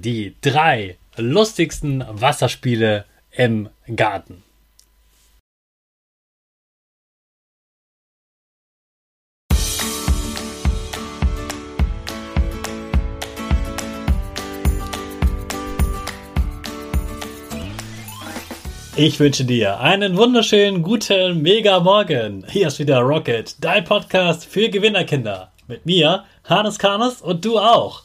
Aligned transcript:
Die 0.00 0.36
drei 0.40 0.96
lustigsten 1.16 2.04
Wasserspiele 2.08 3.04
im 3.32 3.68
Garten. 3.96 4.44
Ich 18.94 19.18
wünsche 19.18 19.44
dir 19.44 19.80
einen 19.80 20.16
wunderschönen 20.16 20.84
guten 20.84 21.42
Mega 21.42 21.80
Morgen. 21.80 22.44
Hier 22.48 22.68
ist 22.68 22.78
wieder 22.78 23.00
Rocket, 23.00 23.56
dein 23.64 23.82
Podcast 23.82 24.44
für 24.44 24.68
Gewinnerkinder. 24.68 25.50
Mit 25.66 25.86
mir, 25.86 26.24
Hannes 26.44 26.78
Karnes 26.78 27.20
und 27.20 27.44
du 27.44 27.58
auch. 27.58 28.04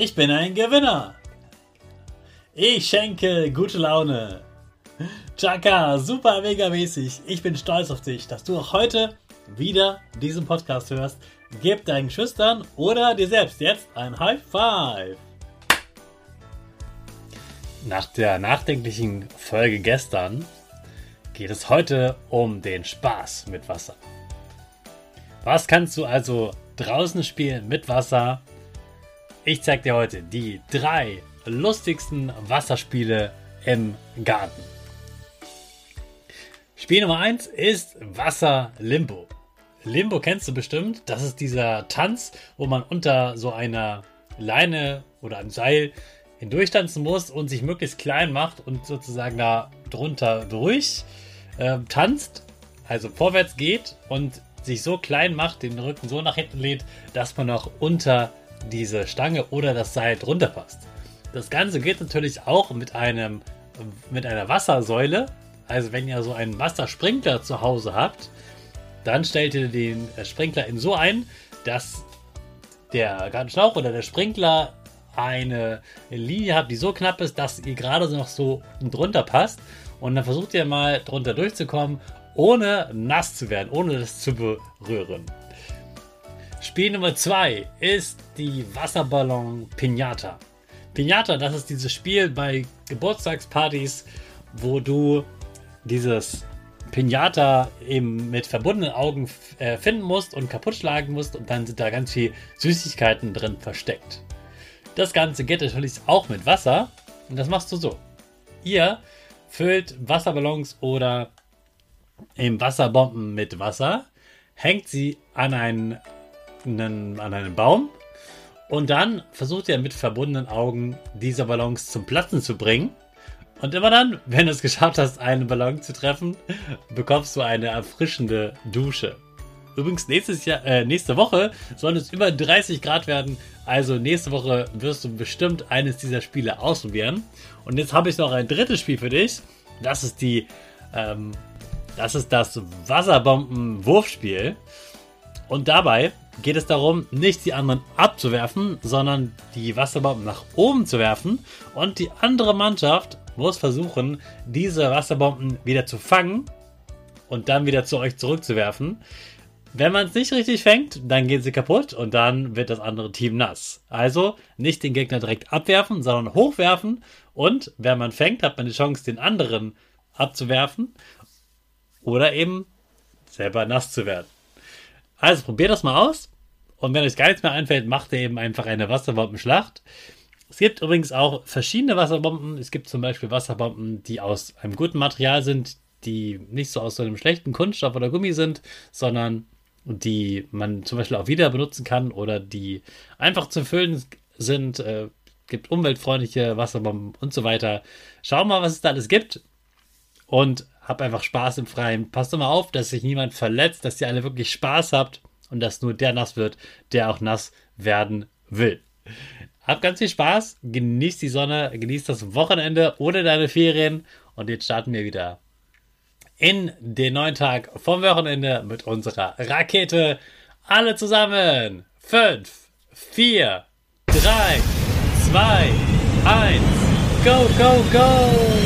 Ich 0.00 0.14
bin 0.14 0.30
ein 0.30 0.54
Gewinner. 0.54 1.16
Ich 2.54 2.86
schenke 2.86 3.50
gute 3.50 3.78
Laune. 3.78 4.42
Chaka, 5.36 5.98
super 5.98 6.40
mega 6.40 6.68
mäßig. 6.68 7.22
Ich 7.26 7.42
bin 7.42 7.56
stolz 7.56 7.90
auf 7.90 8.00
dich, 8.00 8.28
dass 8.28 8.44
du 8.44 8.56
auch 8.56 8.72
heute 8.72 9.16
wieder 9.56 10.00
diesen 10.22 10.46
Podcast 10.46 10.92
hörst. 10.92 11.18
Gib 11.62 11.84
deinen 11.84 12.10
Schüchtern 12.10 12.64
oder 12.76 13.16
dir 13.16 13.26
selbst 13.26 13.60
jetzt 13.60 13.88
ein 13.96 14.16
High 14.16 14.40
Five. 14.40 15.16
Nach 17.84 18.06
der 18.06 18.38
nachdenklichen 18.38 19.28
Folge 19.36 19.80
gestern 19.80 20.44
geht 21.34 21.50
es 21.50 21.68
heute 21.68 22.14
um 22.30 22.62
den 22.62 22.84
Spaß 22.84 23.48
mit 23.48 23.68
Wasser. 23.68 23.96
Was 25.42 25.66
kannst 25.66 25.96
du 25.96 26.04
also 26.04 26.52
draußen 26.76 27.24
spielen 27.24 27.66
mit 27.66 27.88
Wasser? 27.88 28.42
Ich 29.48 29.62
zeige 29.62 29.82
dir 29.84 29.94
heute 29.94 30.22
die 30.22 30.60
drei 30.70 31.22
lustigsten 31.46 32.30
Wasserspiele 32.42 33.32
im 33.64 33.94
Garten. 34.22 34.60
Spiel 36.76 37.00
Nummer 37.00 37.20
1 37.20 37.46
ist 37.46 37.96
Wasser 37.98 38.72
Limbo. 38.78 39.26
Limbo 39.84 40.20
kennst 40.20 40.48
du 40.48 40.52
bestimmt. 40.52 41.04
Das 41.06 41.22
ist 41.22 41.40
dieser 41.40 41.88
Tanz, 41.88 42.32
wo 42.58 42.66
man 42.66 42.82
unter 42.82 43.38
so 43.38 43.50
einer 43.50 44.02
Leine 44.36 45.02
oder 45.22 45.38
einem 45.38 45.48
Seil 45.48 45.92
hindurchtanzen 46.40 47.02
muss 47.02 47.30
und 47.30 47.48
sich 47.48 47.62
möglichst 47.62 47.96
klein 47.98 48.32
macht 48.32 48.66
und 48.66 48.84
sozusagen 48.84 49.38
da 49.38 49.70
drunter 49.88 50.44
durch 50.44 51.04
äh, 51.56 51.78
tanzt, 51.88 52.44
also 52.86 53.08
vorwärts 53.08 53.56
geht 53.56 53.96
und 54.10 54.42
sich 54.62 54.82
so 54.82 54.98
klein 54.98 55.32
macht, 55.32 55.62
den 55.62 55.78
Rücken 55.78 56.06
so 56.06 56.20
nach 56.20 56.34
hinten 56.34 56.58
lädt, 56.58 56.84
dass 57.14 57.34
man 57.38 57.48
auch 57.48 57.70
unter 57.80 58.30
diese 58.70 59.06
Stange 59.06 59.46
oder 59.46 59.74
das 59.74 59.94
Seil 59.94 60.16
drunter 60.16 60.48
passt. 60.48 60.80
Das 61.32 61.50
Ganze 61.50 61.80
geht 61.80 62.00
natürlich 62.00 62.46
auch 62.46 62.70
mit 62.70 62.94
einem 62.94 63.42
mit 64.10 64.26
einer 64.26 64.48
Wassersäule, 64.48 65.26
also 65.68 65.92
wenn 65.92 66.08
ihr 66.08 66.22
so 66.22 66.32
einen 66.32 66.58
Wassersprinkler 66.58 67.42
zu 67.42 67.60
Hause 67.60 67.94
habt, 67.94 68.30
dann 69.04 69.24
stellt 69.24 69.54
ihr 69.54 69.68
den 69.68 70.08
Sprinkler 70.24 70.66
in 70.66 70.78
so 70.78 70.94
ein, 70.94 71.26
dass 71.64 72.02
der 72.92 73.28
Gartenschlauch 73.30 73.76
oder 73.76 73.92
der 73.92 74.02
Sprinkler 74.02 74.72
eine 75.14 75.82
Linie 76.10 76.54
habt, 76.54 76.70
die 76.70 76.76
so 76.76 76.92
knapp 76.92 77.20
ist, 77.20 77.38
dass 77.38 77.60
ihr 77.60 77.74
gerade 77.74 78.08
noch 78.08 78.28
so 78.28 78.62
drunter 78.80 79.22
passt. 79.22 79.60
Und 80.00 80.14
dann 80.14 80.24
versucht 80.24 80.54
ihr 80.54 80.64
mal 80.64 81.00
drunter 81.04 81.34
durchzukommen, 81.34 82.00
ohne 82.34 82.88
nass 82.92 83.34
zu 83.34 83.50
werden, 83.50 83.70
ohne 83.70 83.98
das 83.98 84.20
zu 84.20 84.32
berühren. 84.32 85.26
Spiel 86.60 86.90
Nummer 86.90 87.14
2 87.14 87.68
ist 87.80 88.18
die 88.36 88.64
Wasserballon 88.74 89.68
Pinata. 89.76 90.38
Pinata, 90.92 91.36
das 91.36 91.54
ist 91.54 91.70
dieses 91.70 91.92
Spiel 91.92 92.28
bei 92.30 92.66
Geburtstagspartys, 92.88 94.04
wo 94.54 94.80
du 94.80 95.24
dieses 95.84 96.44
Pinata 96.90 97.70
eben 97.86 98.30
mit 98.30 98.46
verbundenen 98.46 98.92
Augen 98.92 99.30
äh, 99.58 99.76
finden 99.76 100.02
musst 100.02 100.34
und 100.34 100.50
kaputt 100.50 100.74
schlagen 100.74 101.12
musst 101.12 101.36
und 101.36 101.48
dann 101.48 101.66
sind 101.66 101.78
da 101.78 101.90
ganz 101.90 102.12
viel 102.12 102.32
Süßigkeiten 102.56 103.34
drin 103.34 103.56
versteckt. 103.58 104.22
Das 104.96 105.12
Ganze 105.12 105.44
geht 105.44 105.60
natürlich 105.60 105.94
auch 106.06 106.28
mit 106.28 106.44
Wasser 106.44 106.90
und 107.28 107.38
das 107.38 107.48
machst 107.48 107.70
du 107.70 107.76
so. 107.76 107.96
Ihr 108.64 108.98
füllt 109.48 109.96
Wasserballons 110.00 110.76
oder 110.80 111.30
eben 112.36 112.60
Wasserbomben 112.60 113.34
mit 113.34 113.60
Wasser, 113.60 114.06
hängt 114.54 114.88
sie 114.88 115.18
an 115.34 115.54
einen, 115.54 115.98
einen, 116.66 117.18
an 117.20 117.34
einen 117.34 117.54
Baum 117.54 117.88
und 118.68 118.90
dann 118.90 119.22
versucht 119.32 119.68
ihr 119.68 119.78
mit 119.78 119.94
verbundenen 119.94 120.48
Augen 120.48 120.98
diese 121.14 121.44
Ballons 121.44 121.86
zum 121.86 122.06
Platzen 122.06 122.42
zu 122.42 122.56
bringen 122.56 122.90
und 123.60 123.74
immer 123.74 123.90
dann, 123.90 124.20
wenn 124.26 124.46
du 124.46 124.52
es 124.52 124.62
geschafft 124.62 124.98
hast, 124.98 125.18
einen 125.18 125.46
Ballon 125.46 125.82
zu 125.82 125.92
treffen, 125.92 126.36
bekommst 126.94 127.34
du 127.36 127.40
eine 127.40 127.68
erfrischende 127.68 128.54
Dusche. 128.72 129.16
Übrigens, 129.76 130.08
nächstes 130.08 130.44
Jahr, 130.44 130.64
äh, 130.64 130.84
nächste 130.84 131.16
Woche 131.16 131.52
soll 131.76 131.96
es 131.96 132.12
über 132.12 132.32
30 132.32 132.82
Grad 132.82 133.06
werden. 133.06 133.36
Also 133.64 133.94
nächste 133.96 134.32
Woche 134.32 134.64
wirst 134.74 135.04
du 135.04 135.16
bestimmt 135.16 135.70
eines 135.70 135.98
dieser 135.98 136.20
Spiele 136.20 136.58
ausprobieren. 136.58 137.22
Und 137.64 137.78
jetzt 137.78 137.92
habe 137.92 138.10
ich 138.10 138.18
noch 138.18 138.32
ein 138.32 138.48
drittes 138.48 138.80
Spiel 138.80 138.98
für 138.98 139.08
dich. 139.08 139.40
Das 139.82 140.02
ist 140.02 140.20
die, 140.20 140.48
ähm, 140.92 141.30
das 141.96 142.16
ist 142.16 142.32
das 142.32 142.60
Wasserbomben-Wurfspiel. 142.86 144.56
Und 145.48 145.68
dabei 145.68 146.12
geht 146.42 146.56
es 146.56 146.66
darum, 146.66 147.06
nicht 147.10 147.44
die 147.44 147.54
anderen 147.54 147.80
abzuwerfen, 147.96 148.78
sondern 148.82 149.34
die 149.54 149.76
Wasserbomben 149.76 150.24
nach 150.24 150.44
oben 150.54 150.86
zu 150.86 150.98
werfen. 150.98 151.44
Und 151.74 151.98
die 151.98 152.10
andere 152.20 152.54
Mannschaft 152.54 153.18
muss 153.36 153.56
versuchen, 153.56 154.20
diese 154.46 154.90
Wasserbomben 154.90 155.58
wieder 155.64 155.86
zu 155.86 155.98
fangen 155.98 156.44
und 157.28 157.48
dann 157.48 157.66
wieder 157.66 157.84
zu 157.84 157.98
euch 157.98 158.16
zurückzuwerfen. 158.16 158.98
Wenn 159.74 159.92
man 159.92 160.06
es 160.06 160.14
nicht 160.14 160.32
richtig 160.32 160.62
fängt, 160.62 161.00
dann 161.04 161.28
gehen 161.28 161.42
sie 161.42 161.52
kaputt 161.52 161.92
und 161.92 162.14
dann 162.14 162.56
wird 162.56 162.70
das 162.70 162.80
andere 162.80 163.12
Team 163.12 163.36
nass. 163.36 163.84
Also 163.88 164.36
nicht 164.56 164.82
den 164.82 164.94
Gegner 164.94 165.20
direkt 165.20 165.52
abwerfen, 165.52 166.02
sondern 166.02 166.34
hochwerfen 166.34 167.04
und 167.34 167.72
wenn 167.76 167.98
man 167.98 168.12
fängt, 168.12 168.42
hat 168.42 168.56
man 168.56 168.66
die 168.66 168.72
Chance, 168.72 169.04
den 169.04 169.18
anderen 169.18 169.76
abzuwerfen 170.14 170.94
oder 172.02 172.32
eben 172.32 172.66
selber 173.30 173.66
nass 173.66 173.92
zu 173.92 174.06
werden. 174.06 174.26
Also 175.18 175.42
probiert 175.42 175.70
das 175.70 175.82
mal 175.82 176.08
aus 176.08 176.30
und 176.76 176.94
wenn 176.94 177.04
euch 177.04 177.16
gar 177.16 177.28
nichts 177.28 177.42
mehr 177.42 177.52
einfällt, 177.52 177.86
macht 177.86 178.12
ihr 178.12 178.20
eben 178.20 178.38
einfach 178.38 178.66
eine 178.66 178.88
Wasserbombenschlacht. 178.88 179.82
Es 180.48 180.58
gibt 180.58 180.80
übrigens 180.80 181.12
auch 181.12 181.44
verschiedene 181.44 181.96
Wasserbomben. 181.96 182.56
Es 182.56 182.70
gibt 182.70 182.88
zum 182.88 183.00
Beispiel 183.00 183.30
Wasserbomben, 183.30 184.02
die 184.04 184.20
aus 184.20 184.54
einem 184.62 184.76
guten 184.76 184.98
Material 184.98 185.42
sind, 185.42 185.76
die 186.04 186.38
nicht 186.50 186.70
so 186.70 186.80
aus 186.80 186.96
so 186.96 187.02
einem 187.02 187.16
schlechten 187.16 187.52
Kunststoff 187.52 187.96
oder 187.96 188.10
Gummi 188.10 188.32
sind, 188.32 188.62
sondern 188.92 189.46
die 189.84 190.46
man 190.50 190.84
zum 190.84 190.98
Beispiel 190.98 191.16
auch 191.16 191.26
wieder 191.26 191.50
benutzen 191.50 191.84
kann 191.84 192.12
oder 192.12 192.40
die 192.40 192.82
einfach 193.18 193.48
zu 193.48 193.64
füllen 193.64 194.02
sind. 194.38 194.78
Äh, 194.80 195.08
gibt 195.48 195.70
umweltfreundliche 195.70 196.56
Wasserbomben 196.56 197.14
und 197.20 197.32
so 197.32 197.42
weiter. 197.42 197.82
Schau 198.22 198.44
mal, 198.44 198.62
was 198.62 198.72
es 198.72 198.80
da 198.82 198.90
alles 198.90 199.08
gibt 199.08 199.40
und 200.26 200.66
hab 200.88 201.02
einfach 201.02 201.22
Spaß 201.22 201.58
im 201.58 201.66
Freien. 201.66 202.10
Passt 202.10 202.32
immer 202.32 202.48
auf, 202.48 202.72
dass 202.72 202.90
sich 202.90 203.02
niemand 203.02 203.34
verletzt, 203.34 203.84
dass 203.84 204.00
ihr 204.00 204.08
alle 204.08 204.22
wirklich 204.22 204.50
Spaß 204.50 204.94
habt 204.94 205.20
und 205.50 205.60
dass 205.60 205.82
nur 205.82 205.92
der 205.92 206.14
nass 206.14 206.36
wird, 206.36 206.56
der 206.92 207.10
auch 207.10 207.20
nass 207.20 207.52
werden 207.76 208.26
will. 208.48 208.82
Habt 209.62 209.82
ganz 209.82 209.98
viel 209.98 210.08
Spaß, 210.08 210.56
genießt 210.62 211.20
die 211.20 211.28
Sonne, 211.28 211.70
genießt 211.74 212.08
das 212.08 212.34
Wochenende 212.34 212.94
oder 212.98 213.22
deine 213.22 213.48
Ferien 213.48 214.06
und 214.34 214.48
jetzt 214.48 214.64
starten 214.64 214.94
wir 214.94 215.04
wieder 215.04 215.40
in 216.38 216.72
den 216.80 217.14
neuen 217.14 217.34
Tag 217.34 217.68
vom 217.76 218.00
Wochenende 218.02 218.62
mit 218.62 218.86
unserer 218.86 219.34
Rakete. 219.38 220.18
Alle 220.66 220.94
zusammen. 220.94 221.84
5, 222.00 222.50
4, 222.92 223.64
3, 224.06 224.14
2, 225.30 225.70
1. 226.24 226.62
Go, 227.24 227.48
go, 227.58 227.84
go! 227.92 228.57